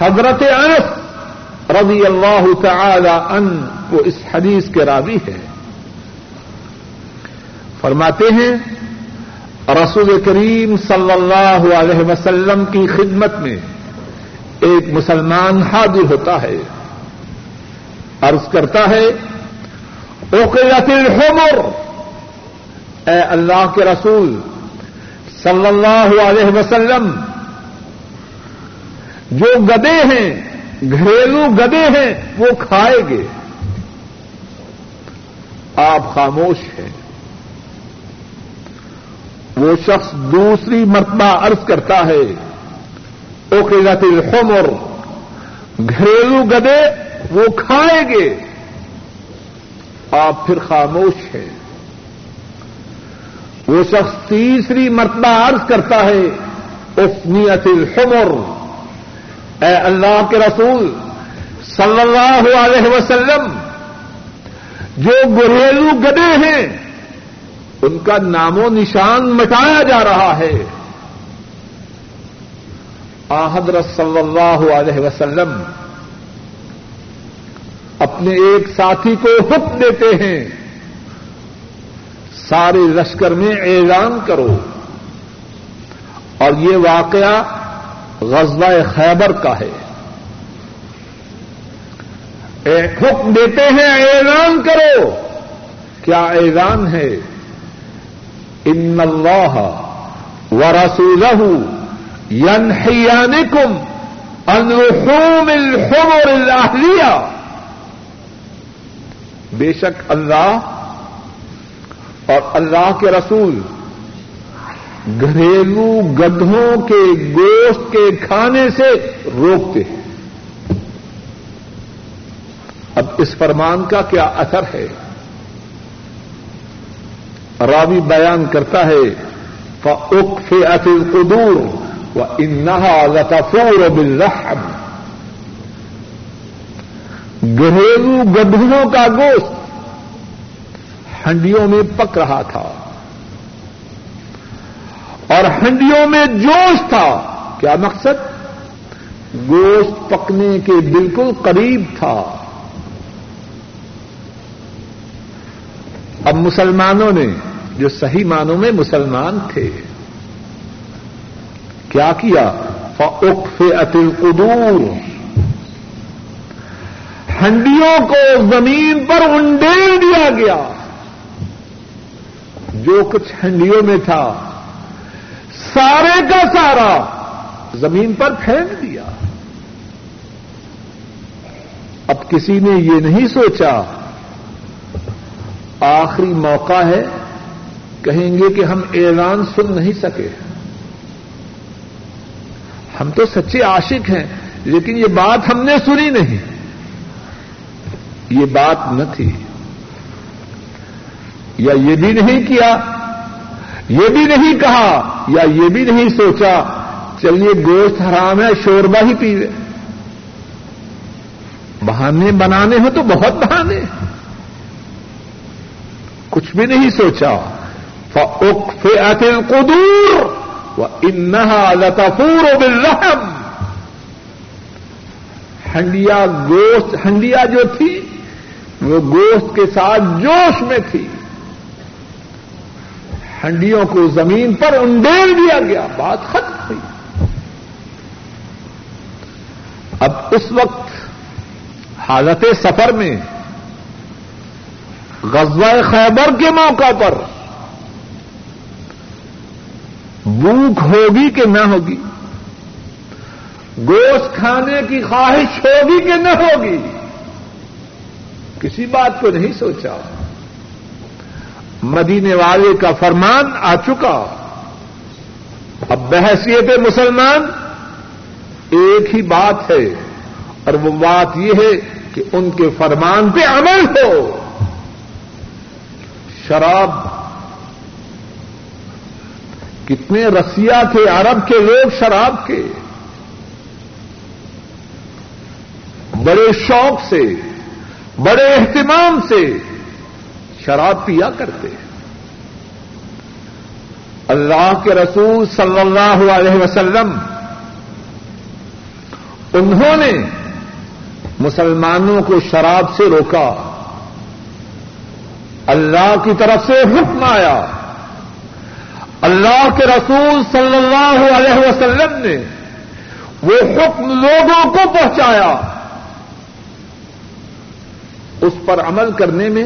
[0.00, 5.40] حضرت انس رضی اللہ تعالی ان کو اس حدیث کے راوی ہے۔
[7.80, 8.56] فرماتے ہیں
[9.68, 13.56] رسول کریم صلی اللہ علیہ وسلم کی خدمت میں
[14.60, 16.56] ایک مسلمان حاضر ہوتا ہے،
[18.20, 19.04] عرض کرتا ہے
[20.30, 21.58] اوقیت الحمر۔
[23.10, 24.40] اے اللہ کے رسول
[25.42, 27.10] صلی اللہ علیہ وسلم،
[29.30, 30.42] جو گدے ہیں،
[30.90, 33.26] گھریلو گدے ہیں، وہ کھائے گے
[35.76, 37.03] آپ خاموش ہیں۔
[39.56, 42.34] وہ شخص دوسری مرتبہ عرض کرتا ہے
[43.50, 44.66] اوکیلت الحمر
[45.88, 46.80] گھریلو گدے
[47.30, 48.34] وہ کھائیں گے۔
[50.10, 51.48] آپ پھر خاموش ہیں۔
[53.66, 56.22] وہ شخص تیسری مرتبہ عرض کرتا ہے
[56.96, 58.54] اسمیت الحمر
[59.64, 60.94] اے اللہ کے رسول
[61.76, 63.58] صلی اللہ علیہ وسلم،
[64.96, 66.83] جو گھریلو گدے ہیں
[67.86, 70.64] ان کا نام و نشان مٹایا جا رہا ہے۔
[73.54, 75.62] حضرت صلی اللہ علیہ وسلم
[77.98, 80.44] اپنے ایک ساتھی کو حکم دیتے ہیں،
[82.48, 84.56] سارے لشکر میں اعلان کرو۔
[86.38, 87.42] اور یہ واقعہ
[88.24, 89.70] غزوہ خیبر کا ہے۔
[92.86, 95.10] حکم دیتے ہیں، اعلان کرو۔
[96.04, 97.16] کیا اعلان ہے؟
[98.64, 99.56] ان اللہ
[100.52, 101.24] و رسول
[102.30, 103.76] ينحيانكم
[104.48, 107.30] عن لحوم الحمر الاهليه
[109.58, 110.58] بے شک اللہ
[112.26, 113.60] اور اللہ کے رسول
[115.20, 117.02] گھریلو گدھوں کے
[117.34, 118.90] گوشت کے کھانے سے
[119.34, 120.02] روکتے ہیں۔
[122.94, 124.86] اب اس فرمان کا کیا اثر ہے؟
[127.66, 129.14] راوی بیان کرتا ہے
[129.82, 131.84] فأكفئت القدور
[132.18, 134.70] وإنها لتفور بالرحم۔
[137.42, 139.54] گھریلو گدھوں کا گوشت
[141.26, 142.72] ہنڈیوں میں پک رہا تھا
[145.26, 148.34] اور ہنڈیوں میں جوش تھا۔ کیا مقصد؟
[149.48, 152.36] گوشت پکنے کے بالکل قریب تھا۔
[156.24, 157.26] اب مسلمانوں نے
[157.78, 159.70] جو صحیح معنوں میں مسلمان تھے۔
[161.88, 162.52] کیا کیا؟
[162.96, 164.80] فاقف اتل قدور
[167.42, 170.72] ہنڈیوں کو زمین پر انڈیل دیا گیا۔
[172.74, 174.34] جو کچھ ہنڈیوں میں تھا،
[175.74, 177.04] سارے کا سارا
[177.74, 179.04] زمین پر پھینک دیا۔
[182.06, 183.82] اب کسی نے یہ نہیں سوچا،
[185.80, 187.04] آخری موقع ہے
[188.04, 190.28] کہیں گے کہ ہم اعلان سن نہیں سکے۔
[193.00, 194.24] ہم تو سچے عاشق ہیں،
[194.64, 196.38] لیکن یہ بات ہم نے سنی نہیں۔
[198.30, 199.32] یہ بات نہ تھی۔
[201.58, 202.78] یا یہ بھی نہیں کیا،
[203.88, 206.82] یہ بھی نہیں کہا، یا یہ بھی نہیں سوچا،
[207.22, 209.46] چلیے گوشت حرام ہے شوربا ہی پی لے۔
[211.84, 213.80] بہانے بنانے ہو تو بہت بہانے۔
[216.30, 217.53] کچھ بھی نہیں سوچا۔
[219.48, 220.24] قدور
[220.78, 223.34] و انہا لتفور بالرحم
[225.74, 228.00] ہنڈیا گوشت ہنڈیا جو تھی،
[228.82, 231.08] وہ گوشت کے ساتھ جوش میں تھی۔
[233.44, 236.78] ہنڈیوں کو زمین پر انڈیل دیا گیا، بات ختم ہوئی۔
[240.00, 240.90] اب اس وقت
[242.08, 243.16] حالت سفر میں
[245.22, 247.14] غزوہ خیبر کے موقع پر
[250.40, 251.96] بھوک ہوگی کہ نہ ہوگی؟
[253.78, 256.78] گوشت کھانے کی خواہش ہوگی کہ نہ ہوگی؟
[258.60, 259.96] کسی بات کو نہیں سوچا۔
[261.82, 264.24] مدینے والے کا فرمان آ چکا۔
[265.88, 267.46] اب بحثیت مسلمان
[268.70, 269.84] ایک ہی بات ہے،
[270.64, 274.38] اور وہ بات یہ ہے کہ ان کے فرمان پہ عمل ہو۔
[276.48, 276.90] شراب
[279.88, 282.62] کتنے رسیا تھے عرب کے لوگ، شراب کے۔
[286.24, 287.22] بڑے شوق سے،
[288.18, 289.58] بڑے اہتمام سے
[290.64, 291.68] شراب پیا کرتے
[294.28, 297.18] اللہ کے رسول صلی اللہ علیہ وسلم،
[299.52, 300.12] انہوں نے
[301.40, 303.54] مسلمانوں کو شراب سے روکا،
[305.66, 307.66] اللہ کی طرف سے حکم آیا۔
[309.24, 312.36] اللہ کے رسول صلی اللہ علیہ وسلم نے
[313.42, 315.60] وہ حکم لوگوں کو پہنچایا۔
[318.40, 319.64] اس پر عمل کرنے میں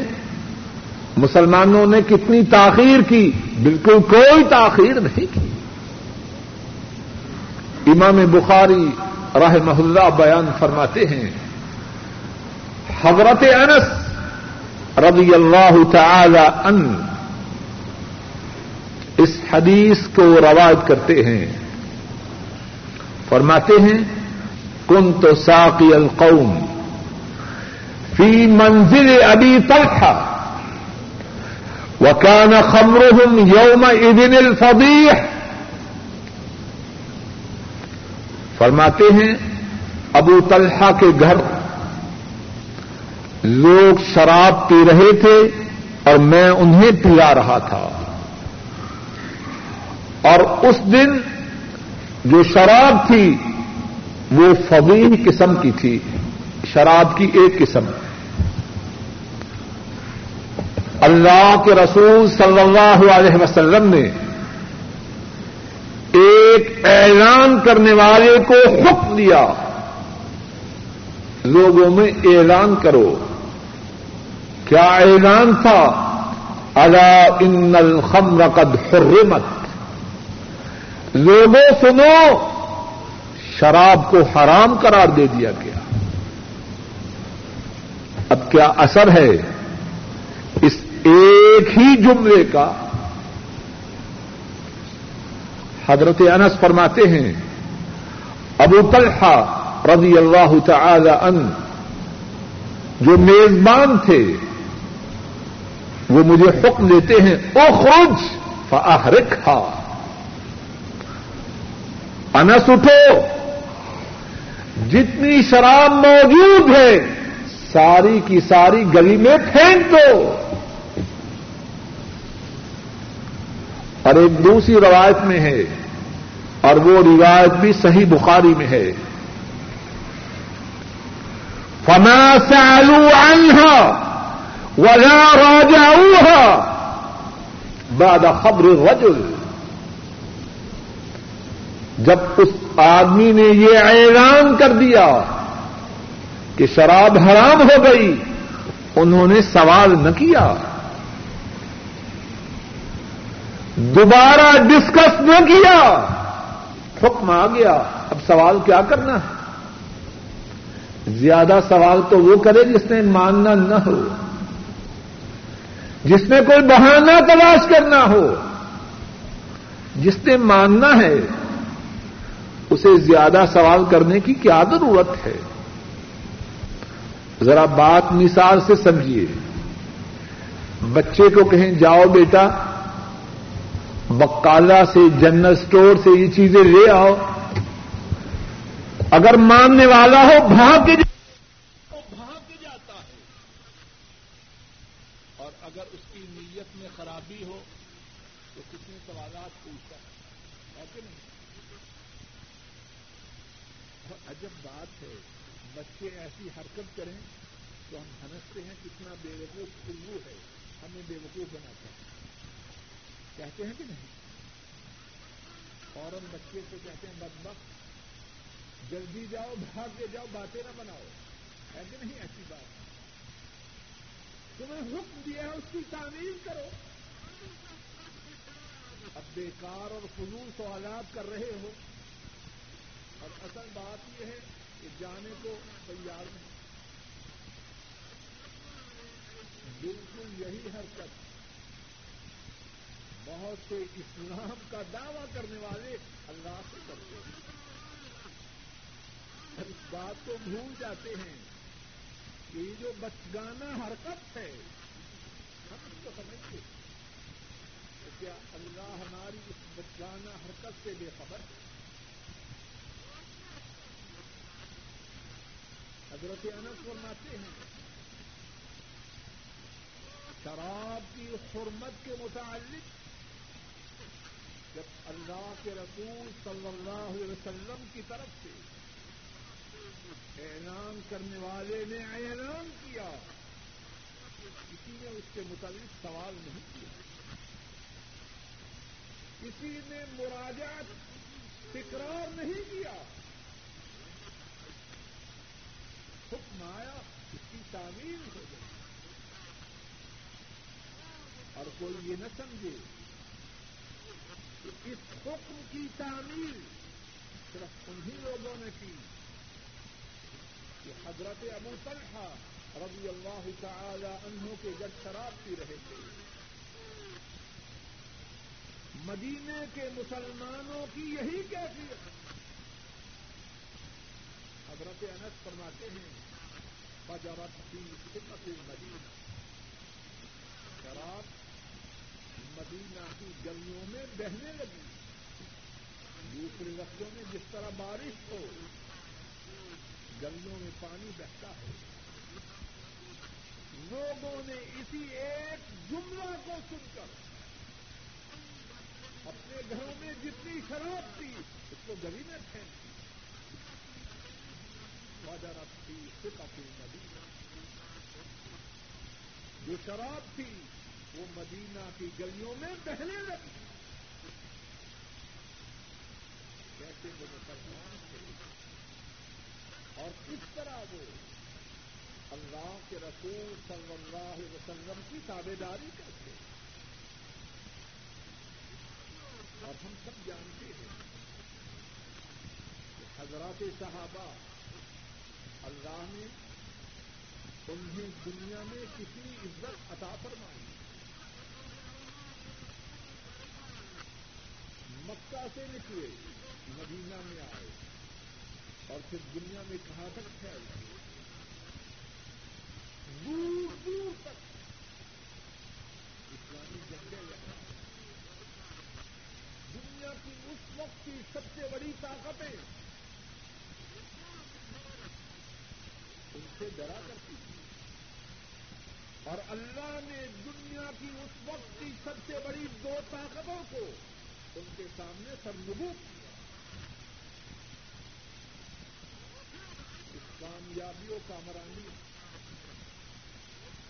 [1.16, 5.51] مسلمانوں نے کتنی تاخیر کی؟ بالکل کوئی تاخیر نہیں کی۔
[7.87, 8.90] امام بخاری
[9.35, 11.31] راہ محلہ بیان فرماتے ہیں،
[13.05, 13.85] حضرت انس
[14.99, 17.08] رضی اللہ تعالی ان
[19.19, 21.47] اس حدیث کو روایت کرتے ہیں۔
[23.29, 23.99] فرماتے ہیں
[24.87, 26.59] کن تو ساقی القوم
[28.17, 30.25] فی منزل ابی طلحہ
[32.01, 35.13] وكان خمرهم يومئذ الفضيح
[38.59, 39.35] فرماتے ہیں،
[40.13, 41.35] ابو طلحہ کے گھر
[43.43, 45.49] لوگ شراب پی رہے تھے
[46.05, 48.08] اور میں انہیں پلا رہا تھا۔
[50.23, 51.19] اور اس دن
[52.25, 53.37] جو شراب تھی
[54.31, 55.99] وہ فویل قسم کی تھی،
[56.73, 57.85] شراب کی ایک قسم۔
[61.01, 64.11] اللہ کے رسول صلی اللہ علیہ وسلم نے
[66.13, 69.47] ایک اعلان کرنے والے کو حکم دیا،
[71.45, 73.27] لوگوں میں اعلان کرو۔
[74.65, 76.05] کیا اعلان تھا؟
[76.75, 79.58] اللہ ان الخمر قد حرمت۔
[81.14, 82.49] لوگوں سنو،
[83.59, 85.79] شراب کو حرام قرار دے دیا گیا۔
[88.29, 89.29] اب کیا اثر ہے
[90.62, 92.73] اس ایک ہی جملے کا؟
[95.88, 97.33] حضرت انس فرماتے ہیں،
[98.59, 101.51] ابو طلحہ رضی اللہ تعالی ان
[103.01, 104.33] جو میزبان تھے،
[106.11, 108.23] وہ مجھے حکم دیتے ہیں او خروج
[108.68, 109.78] فاحرکھا۔
[112.35, 113.27] انس اٹھو
[114.91, 117.01] جتنی شراب موجود ہے،
[117.73, 120.35] ساری کی ساری گلی میں پھینک دو۔
[124.03, 125.62] اور ایک دوسری روایت میں ہے،
[126.61, 128.93] اور وہ روایت بھی صحیح بخاری میں ہے۔
[131.85, 134.05] فما سالوا عنها
[134.79, 136.64] ولا راجعوها
[137.99, 139.38] بعد خبر الرجل۔
[141.99, 145.19] جب اس آدمی نے یہ اعلان کر دیا
[146.57, 148.21] کہ شراب حرام ہو گئی،
[148.97, 150.55] انہوں نے سوال نہ کیا۔
[153.77, 156.07] دوبارہ ڈسکس نہ کیا۔
[157.03, 157.73] حکم آ گیا۔
[158.11, 159.39] اب سوال کیا کرنا ہے؟
[161.11, 164.09] زیادہ سوال تو وہ کرے جس نے ماننا نہ ہو۔
[166.05, 168.35] جس نے کوئی بہانہ تلاش کرنا ہو۔
[169.97, 171.15] جس نے ماننا ہے۔
[172.71, 175.37] اسے زیادہ سوال کرنے کی کیا ضرورت ہے؟
[177.43, 179.27] ذرا بات مثال سے سمجھیے۔
[180.93, 182.49] بچے کو کہیں جاؤ بیٹا
[184.11, 187.15] بکالا سے، جنرل اسٹور سے یہ چیزیں لے آؤ۔
[189.11, 190.97] اگر ماننے والا ہو، بھاگ کے
[191.91, 193.17] بھاگ کے جاتا ہے
[195.37, 197.59] اور اگر اس کی نیت میں خرابی ہو
[198.55, 201.29] تو کتنے سوالات پوچھتا ہے کہ نہیں
[204.29, 205.15] عجب بات ہے
[205.77, 207.21] بچے ایسی حرکت کریں
[207.91, 210.35] تو ہم سمجھتے ہیں کتنا بے وقوف الو ہے
[210.83, 212.09] ہمیں بے وقوف بناتا ہے
[213.37, 214.07] کہتے ہیں کہ نہیں؟
[215.93, 217.79] فوراً بچے کو کہتے ہیں بد بخت
[218.91, 221.03] جلدی جاؤ، بھاگ کے جاؤ، باتیں نہ بناؤ۔
[221.75, 222.64] ہے کہ نہیں؟ ایسی بات۔
[224.59, 226.69] تمہیں حکم دیا ہے، اس کی تعمیر کرو۔
[229.14, 231.71] اب بیکار اور فضول سوالات کر رہے ہو۔
[233.21, 234.38] اور اصل بات یہ ہے
[234.81, 236.58] کہ جانے کو تیار نہیں۔
[239.81, 241.29] بالکل یہی حرکت۔
[243.25, 245.97] بہت سے اسلام کا دعوی کرنے والے
[246.29, 247.59] اللہ سے کرتے ہیں۔
[249.59, 251.37] اس بات کو بھول جاتے ہیں
[252.53, 254.51] کہ یہ جو بچگانا حرکت ہے،
[255.71, 256.59] ہم اس کو سمجھتے
[258.05, 261.69] تو کیا اللہ ہماری اس بچگانا حرکت سے بے خبر ہے؟
[266.13, 267.79] حضرت انس فرماتے ہیں
[270.49, 272.87] شراب کی حرمت کے متعلق
[274.75, 278.49] جب اللہ کے رسول صلی اللہ علیہ وسلم کی طرف سے
[280.43, 283.11] اعلان کرنے والے نے اعلان کیا
[284.71, 286.89] کسی نے اس کے متعلق سوال نہیں کیا۔
[289.43, 290.85] کسی نے مراجات
[291.73, 293.03] تکرار نہیں کیا۔
[296.33, 297.01] حکم آیا،
[297.33, 298.68] اس کی تعمیر ہو گئی
[301.59, 302.77] اور کوئی یہ نہ سمجھے
[304.85, 306.59] اس حکم کی تعمیر
[307.53, 308.92] صرف انہی لوگوں نے کی
[310.85, 312.29] کہ حضرت ابو طلحہ
[312.77, 315.97] رضی اللہ تعالی عنہ کے جب شراب پی رہے تھے
[319.05, 322.07] مدینے کے مسلمانوں کی یہی کیفیت۔
[324.71, 326.09] حضرت انس فرماتے ہیں
[327.07, 327.79] بجرت کی
[328.12, 329.09] خدمت مدینہ
[330.83, 331.38] شراب
[332.59, 334.87] مدینہ کی گلیوں میں بہنے لگی۔
[336.33, 338.47] دوسرے لفظوں میں جس طرح بارش ہو،
[340.23, 341.73] گلیوں میں پانی بہتا ہے۔
[343.90, 347.07] لوگوں نے اسی ایک جملہ کو سن کر
[349.25, 351.33] اپنے گھروں میں جتنی شراب تھی،
[351.71, 352.87] اس کو گلی میں پھینک
[355.25, 357.21] بازار تھی صرف اپنی مدینہ
[359.66, 360.44] جو شراب تھی
[361.14, 363.64] وہ مدینہ کی گلیوں میں بہنے لگی۔
[366.79, 368.33] کیسے وہ مسلمان تھے؟
[370.03, 371.05] اور کس طرح وہ
[372.30, 376.30] اللہ کے رسول صلی اللہ علیہ وسلم کی تابے داری کرتے؟
[379.62, 380.99] اور ہم سب جانتے ہیں
[382.99, 384.35] کہ حضرات صحابہ
[385.62, 386.26] اللہ نے
[387.68, 390.78] انہیں دنیا میں کتنی عزت عطا فرمائی۔
[395.09, 396.07] مکہ سے نکلے،
[396.69, 397.69] مدینہ میں آئے۔
[398.89, 400.59] اور پھر دنیا میں کہاں تک پھیل
[403.25, 404.49] دور دور تک۔
[406.33, 407.53] اسلامی جنگیں لگا
[409.75, 412.57] دنیا کی اس وقت کی سب سے بڑی طاقتیں
[416.35, 417.59] ان سے ڈرا کرتی تھی
[419.25, 423.91] اور اللہ نے دنیا کی اس وقت کی سب سے بڑی دو طاقتوں کو
[424.59, 426.31] ان کے سامنے سرمبو کیا
[430.15, 431.89] اس کامیابیوں کا مرانی۔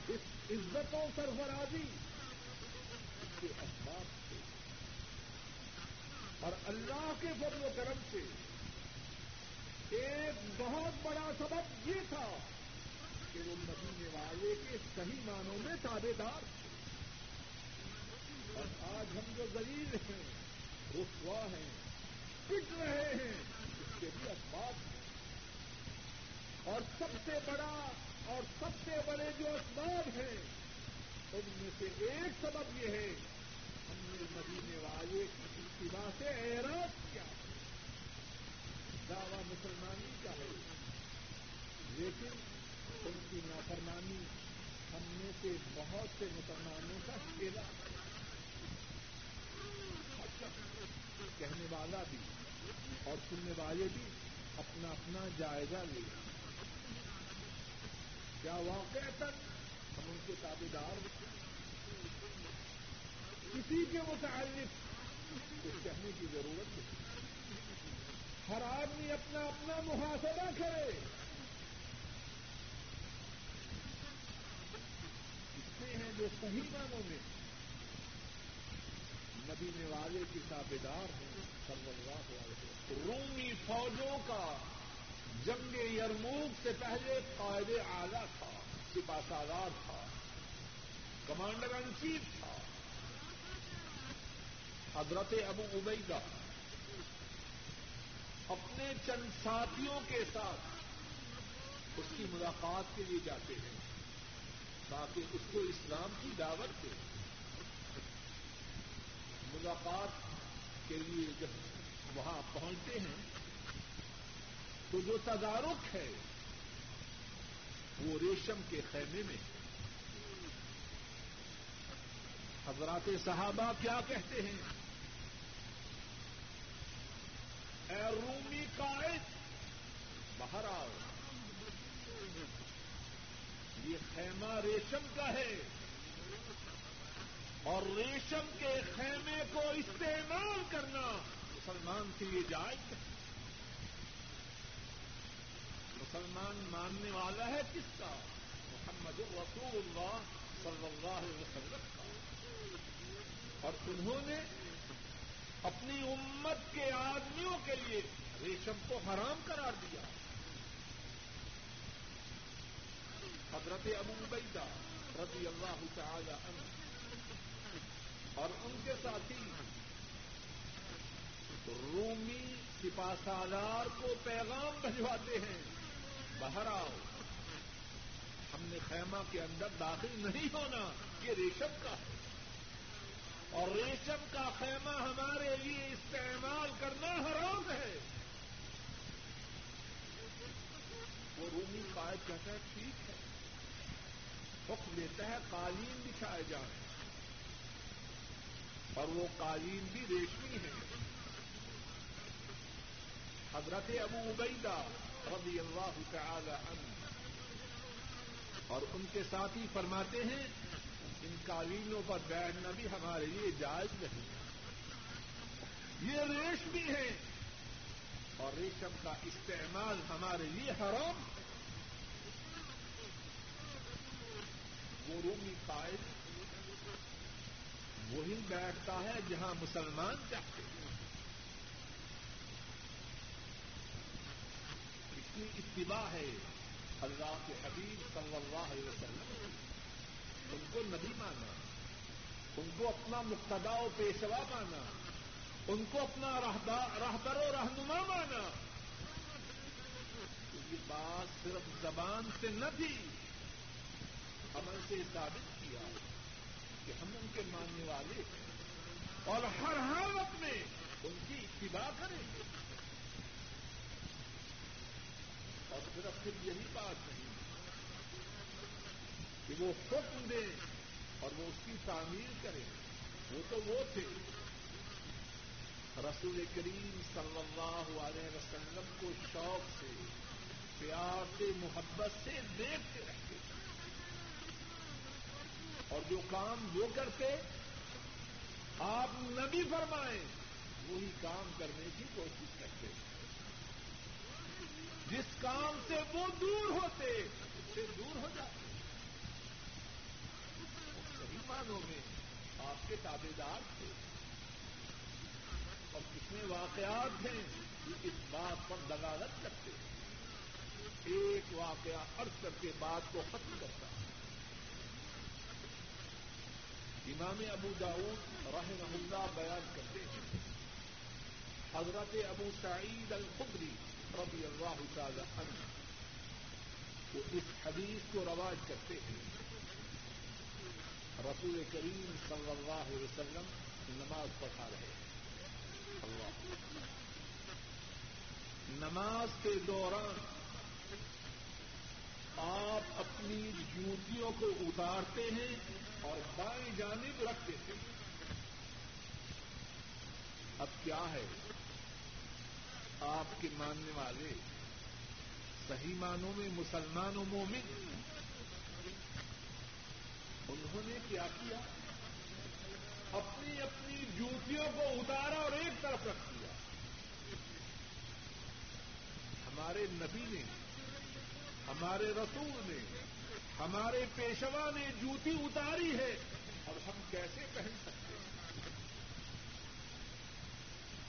[0.08, 1.82] اس عزتوں سرفرازی
[3.22, 4.36] اس کے اسباب سے۔
[6.40, 8.20] اور اللہ کے فضل و کرم سے۔
[9.90, 12.38] ایک بہت بڑا سبب یہ تھا
[13.32, 16.42] کہ وہ مدینے والے کے صحیح معنوں میں تابے دار
[18.54, 20.47] اور آج ہم جو غریب ہیں
[20.94, 21.70] رسوا ہیں
[22.46, 23.34] پٹ رہے ہیں۔
[23.80, 24.98] اس کے بھی اسباب ہیں
[26.64, 27.88] اور سب سے بڑا
[28.26, 30.42] اور سب سے بڑے جو اسباب ہیں،
[31.32, 33.08] ان میں سے ایک سبب یہ ہے،
[33.90, 37.24] ہم نے مدینے والے کی اتباع سے اعراض کیا۔
[39.08, 40.74] دعوی مسلمانی کا ہے۔
[41.90, 42.28] لیکن
[43.04, 44.24] ان کی نافرمانی
[44.92, 47.62] ہم میں سے بہت سے مسلمانوں کا کھیلا
[51.38, 52.18] کہنے والا بھی
[53.04, 54.02] اور سننے والے بھی
[54.56, 56.00] اپنا اپنا جائزہ لے
[58.42, 59.48] کیا واقع تک؟
[59.98, 61.06] ہم ان کے تابے دار
[63.54, 64.88] کسی کے متعلق
[65.64, 67.08] کچھ کہنے کی ضرورت نہیں۔
[68.48, 70.90] ہر آدمی اپنا اپنا محاسبہ کرے۔
[75.56, 77.37] کتنے ہیں جو صحیح معنوں میں
[79.48, 81.28] نبی والے کی تابے دار ہیں
[81.68, 84.56] اللہ علیہ رومی فوجوں کا
[85.44, 88.50] جنگ یرموک سے پہلے قائد اعلی تھا
[88.94, 90.06] سپا سالار تھا،
[91.26, 92.56] کمانڈر ان چیف تھا۔
[94.94, 96.18] حضرت ابو عبیدہ
[98.48, 103.78] اپنے چند ساتھیوں کے ساتھ اس کی ملاقات کے لیے جاتے ہیں،
[104.88, 107.17] تاکہ اس کو اسلام کی دعوت دے۔
[109.62, 110.08] ملاقات
[110.88, 111.46] کے لیے جب
[112.14, 113.16] وہاں پہنچتے ہیں،
[114.90, 116.12] تو جو تدارک ہے،
[117.98, 119.36] وہ ریشم کے خیمے میں
[122.66, 124.78] حضرات صحابہ کیا کہتے ہیں؟
[127.88, 129.20] اے رومی قائد،
[130.38, 130.88] باہر آؤ۔
[133.84, 135.54] یہ خیمہ ریشم کا ہے۔
[137.62, 141.18] اور ریشم کے خیمے کو استعمال کرنا
[141.52, 142.96] مسلمان کے لیے جائز ہے۔
[145.96, 148.16] مسلمان ماننے والا ہے کس کا؟
[148.72, 150.20] محمد الرسول اللہ
[150.62, 152.02] صلی اللہ علیہ وسلم کا۔
[153.60, 154.40] اور انہوں نے
[155.62, 158.00] اپنی امت کے آدمیوں کے لیے
[158.44, 160.00] ریشم کو حرام قرار دیا۔
[163.52, 164.64] حضرت ابو بیدا
[165.18, 166.87] رضی اللہ تعالی عنہ
[168.38, 169.34] اور ان کے ساتھی
[171.66, 175.62] رومی سپا سالار کو پیغام بھجواتے ہیں۔
[176.38, 176.88] باہر آؤ۔
[178.54, 182.16] ہم نے خیمہ کے اندر داخل نہیں ہونا، یہ ریشم کا ہے۔
[183.50, 187.98] اور ریشم کا خیمہ ہمارے لیے استعمال کرنا حرام ہے۔
[191.38, 193.14] وہ رومی قائد کہتا ہے ٹھیک ہے۔
[194.68, 196.87] حکم دیتا ہے، قالین بچھائے جائیں
[198.98, 200.70] اور وہ قالین بھی ریشمی ہے
[203.54, 204.82] حضرت ابو عبیدہ
[205.26, 206.98] رضی اللہ تعالی عنہ۔
[208.66, 210.46] اور ان کے ساتھی فرماتے ہیں،
[211.22, 214.38] ان قالینوں پر بیٹھنا بھی ہمارے لیے جائز نہیں۔
[216.12, 217.16] یہ ریش بھی ہے
[218.36, 221.22] اور ریشم کا استعمال ہمارے لیے حرام۔
[225.08, 226.17] وہ رومی قائد
[228.10, 230.96] وہی بیٹھتا ہے جہاں مسلمان چاہتے ہیں۔
[235.16, 236.30] اتنی اتباع ہے
[237.00, 239.50] اللہ کے حبیب صلی اللہ علیہ وسلم۔
[240.52, 241.52] ان کو نبی مانا،
[242.56, 244.82] ان کو اپنا مقتدا و پیشوا مانا،
[245.68, 246.40] ان کو اپنا
[247.00, 248.48] رہبر و رہنما مانا۔
[250.72, 252.96] یہ بات صرف زبان سے نہ تھی،
[254.54, 255.98] عمل سے ثابت کیا۔
[256.88, 258.46] کہ ہم ان کے ماننے والے ہیں
[259.24, 260.64] اور ہر حالت میں
[261.04, 262.42] ان کی اتباع کریں گے۔
[265.68, 267.28] اور صرف پھر یہی بات نہیں
[269.46, 270.46] کہ وہ حکم دیں
[271.20, 272.64] اور وہ اس کی تعمیر کریں۔
[273.32, 274.02] وہ تو وہ تھے۔
[275.98, 279.86] رسول کریم صلی اللہ علیہ وسلم کو شوق سے،
[280.78, 283.36] پیار سے، محبت سے دیکھتے رہتے
[285.88, 287.36] اور جو کام وہ کرتے،
[288.78, 290.24] آپ نبی فرمائیں،
[290.88, 292.86] وہی کام کرنے کی کوشش کرتے۔
[295.10, 298.66] جس کام سے وہ دور ہوتے، اس سے دور ہو جاتے۔
[301.18, 302.00] صحیح معنوں میں
[302.66, 303.92] آپ کے تابے دار تھے۔
[305.92, 307.42] اور کتنے واقعات ہیں
[307.86, 309.88] جو اس بات پر دلالت کرتے۔ ہیں
[311.06, 314.17] ایک واقعہ ارد کر کے بات کو ختم کرتا ہے
[317.08, 320.38] امام ابو داؤد رحمہ اللہ بیان کرتے ہیں۔
[321.74, 323.74] حضرت ابو سعید الخدری
[324.14, 325.78] رضی اللہ تعالی عنہ
[327.14, 329.38] وہ اس حدیث کو رواج کرتے ہیں۔
[331.18, 333.42] رسول کریم صلی اللہ علیہ وسلم
[333.88, 335.08] نماز پڑھا رہے ہیں۔
[336.02, 336.58] اللہ۔
[338.86, 340.37] نماز کے دوران
[342.38, 345.56] آپ اپنی جوتیوں کو اتارتے ہیں
[346.00, 347.98] اور بائیں جانب رکھتے ہیں۔
[350.58, 351.26] اب کیا ہے؟
[353.00, 354.34] آپ کے ماننے والے
[355.68, 357.92] صحیح معنوں میں مسلمان و مومن۔
[360.48, 361.56] انہوں نے کیا کیا؟
[363.12, 366.48] اپنی اپنی جوتیوں کو اتارا اور ایک طرف رکھ دیا۔
[369.46, 370.57] ہمارے نبی نے
[371.68, 372.78] ہمارے رسول نے،
[373.58, 376.16] ہمارے پیشوا نے جوتی اتاری ہے،
[376.64, 378.26] اور ہم کیسے پہن سکتے ہیں؟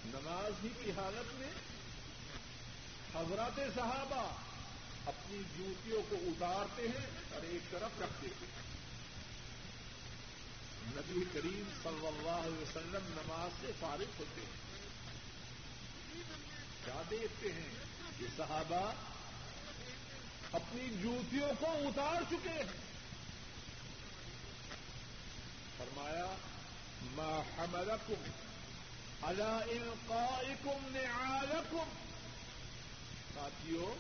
[0.06, 1.52] نماز ہی کی حالت میں
[3.16, 4.24] حضرات صحابہ
[5.06, 8.68] اپنی جوتیوں کو اتارتے ہیں اور ایک طرف رکھ دیتے ہیں۔
[10.96, 14.58] نبی کریم صلی اللہ علیہ وسلم نماز سے فارغ ہوتے ہیں۔
[16.86, 17.70] کیا دیکھتے ہیں
[18.20, 18.94] کہ صحابہ
[20.52, 22.64] اپنی جوتیوں کو اتار چکے ہیں۔
[25.78, 26.36] فرمایا،
[27.02, 28.24] ما حملکم
[29.24, 31.90] على القائکم نعالکم
[33.34, 33.96] ساتھیوں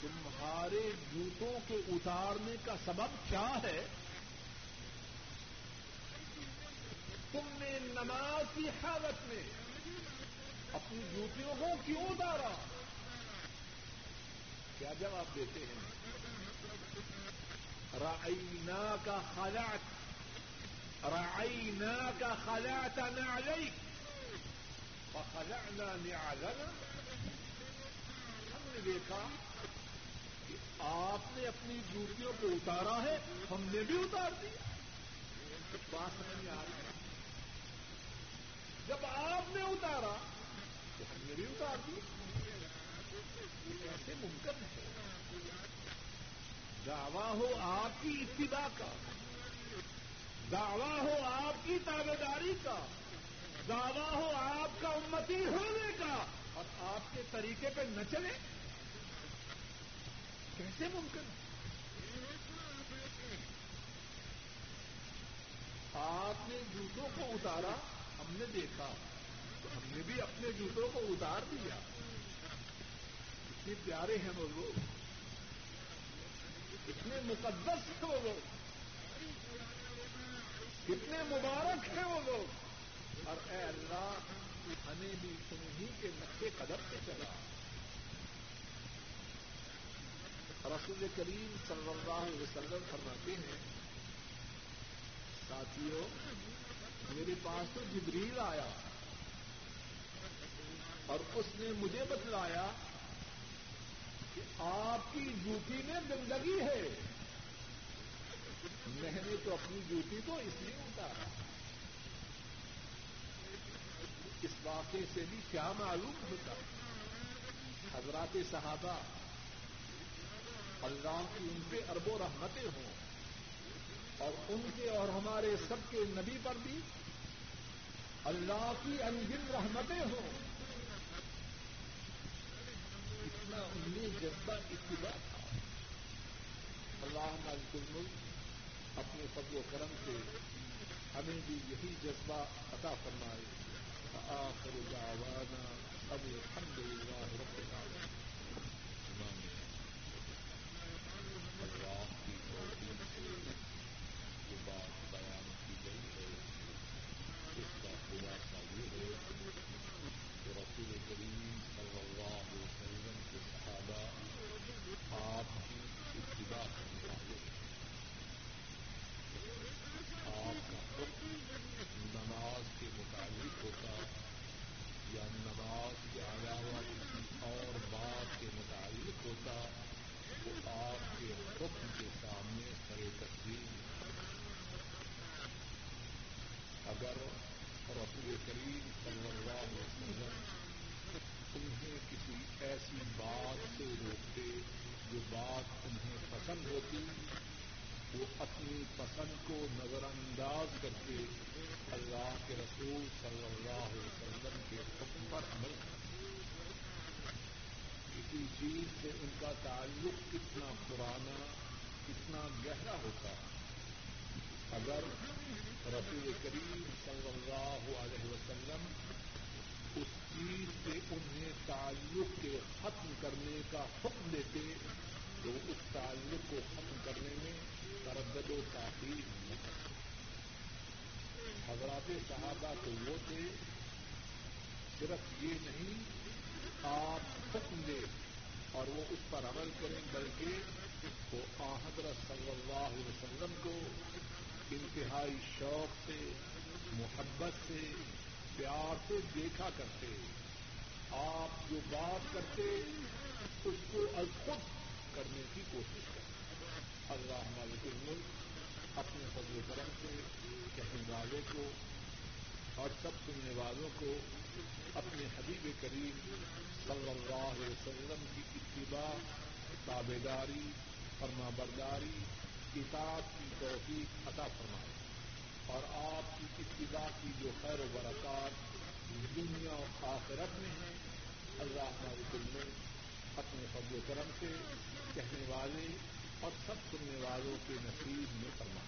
[0.00, 3.86] تمہارے جوتوں کے اتارنے کا سبب کیا ہے؟
[7.32, 9.42] تم نے نماز کی حالت میں
[10.72, 12.75] اپنی جوتیوں کو کیوں اتارا؟
[14.78, 15.96] کیا جواب دیتے ہیں؟
[18.00, 19.78] رعینا کا خلعت
[21.04, 23.72] رعینا کا خلعت نعلیک
[25.12, 26.70] فخلعنا نعلنا۔
[28.54, 29.28] ہم نے دیکھا
[30.48, 33.18] کہ آپ نے اپنی جوتیوں کو اتارا ہے،
[33.50, 34.70] ہم نے بھی اتار دیا۔
[35.90, 36.92] بات سمجھ میں آ رہی ہے؟
[38.88, 40.16] جب آپ نے اتارا
[40.98, 41.90] تو ہم نے بھی اتار
[43.40, 44.86] دی کیسے ممکن ہے
[46.86, 48.92] دعوی ہو آپ کی اتباع کا،
[50.52, 52.86] دعوی ہو آپ کی تابے داری کا،
[53.68, 58.28] دعوی ہو آپ کا امتی ہونے کا۔ اور آپ کے طریقے پہ نہ چلے۔
[60.56, 61.22] کیسے ممکن؟
[65.94, 67.74] آپ نے جوتوں کو اتارا،
[68.18, 68.94] ہم نے دیکھا۔
[69.62, 71.78] تو ہم نے بھی اپنے جوتوں کو اتار دیا۔
[73.66, 74.78] اتنے پیارے ہیں وہ لوگ۔
[76.88, 78.40] اتنے مقدس ہیں وہ لوگ۔
[80.84, 82.52] کتنے مبارک ہیں وہ لوگ۔
[83.28, 84.18] اور اے اللہ،
[84.88, 87.30] ہمیں بھی انہیں کے نقے قدم سے چلا۔
[90.64, 93.58] رسول کریم صلی اللہ علیہ وسلم فرماتے ہیں،
[95.48, 96.08] ساتھیوں،
[97.10, 98.68] میرے پاس تو جبریل آیا
[101.06, 102.66] اور اس نے مجھے بتلایا
[104.36, 106.82] کہ آپ کی جوتی میں گندگی ہے۔
[108.86, 111.28] میں نے تو اپنی جوتی کو اس لیے اتارا۔
[114.42, 116.52] اس واقعے سے بھی کیا معلوم ہوتا؟
[117.98, 118.98] حضرات صحابہ
[120.82, 122.92] اللہ کی ان پہ ارب و رحمتیں ہوں
[124.18, 126.78] اور ان کے اور ہمارے سب کے نبی پر بھی
[128.24, 130.45] اللہ کی انگن رحمتیں ہوں۔
[133.56, 135.56] اتنا جذبہ اتباع تھا
[137.02, 140.16] اللہ مالک الملک، اپنے فضل و کرم سے
[141.14, 143.66] ہمیں بھی یہی جذبہ عطا فرمائے۔
[144.28, 145.74] آخر دعوانا
[146.10, 148.06] اب الحمد للہ رب العالمین
[151.62, 153.52] اللہ کی توفیق سے
[154.50, 156.34] جو بات بیان کی گئی ہے
[157.56, 158.56] اس کا خلاصہ
[186.86, 187.16] اگر
[187.96, 190.36] رسول کریم صلی اللہ علیہ وسلم
[191.54, 194.42] انہیں کسی ایسی بات سے روکتے
[195.12, 196.96] جو بات انہیں پسند ہوتی
[198.14, 201.16] وہ اپنی پسند کو نظر انداز کر کے
[202.48, 205.94] کے رسول صلی اللہ علیہ وسلم کے حکم پر عمل کرتے
[208.12, 211.36] کسی چیز سے ان کا تعلق کتنا پرانا،
[212.06, 213.32] کتنا گہرا ہوتا
[214.76, 215.08] اگر
[215.92, 218.86] رسول کریم صلی اللہ علیہ وسلم
[219.96, 224.64] اس چیز سے انہیں تعلق کے ختم کرنے کا حکم دیتے،
[225.42, 227.58] تو اس تعلق کو ختم کرنے میں
[228.04, 229.95] تردد و تاخیر نہ کرتے
[231.68, 233.40] حضرات صحابہ تو وہ تھے،
[234.98, 236.02] صرف یہ نہیں،
[236.82, 238.00] آپ حکم دے
[238.72, 240.46] اور وہ اس پر عمل کریں، بلکہ
[241.32, 243.80] وہ حضرت صلی اللہ علیہ وسلم کو
[244.70, 246.32] انتہائی شوق سے،
[246.92, 247.92] محبت سے،
[248.56, 250.06] پیار سے دیکھا کرتے۔
[251.10, 252.62] آپ جو بات کرتے،
[253.64, 254.58] اس کو از خود
[255.16, 258.45] کرنے کی کوشش کرتے۔ اللہ مالک الملک
[258.96, 260.08] اپنے فضل کرم سے،
[260.76, 261.70] کہنے والے کو
[262.74, 264.14] اور سب سننے والوں کو
[264.94, 266.18] اپنے حبیب کریم
[266.86, 269.16] صلی اللہ علیہ وسلم کی اتباع
[269.84, 270.70] تابے داری
[271.18, 272.18] فرما برداری
[272.74, 274.86] کتاب کی توفیق عطا فرمائے۔
[275.66, 275.82] اور
[276.14, 278.50] آپ کی ابتدا کی جو خیر و برکات
[279.36, 280.94] دنیا و آخرت میں ہیں
[281.58, 282.70] اللہ مالک میں
[283.36, 284.46] اپنے فضل و کرم سے
[285.14, 285.86] کہنے والے
[286.46, 288.80] اور سب سننے والوں کے نصیب میں فرما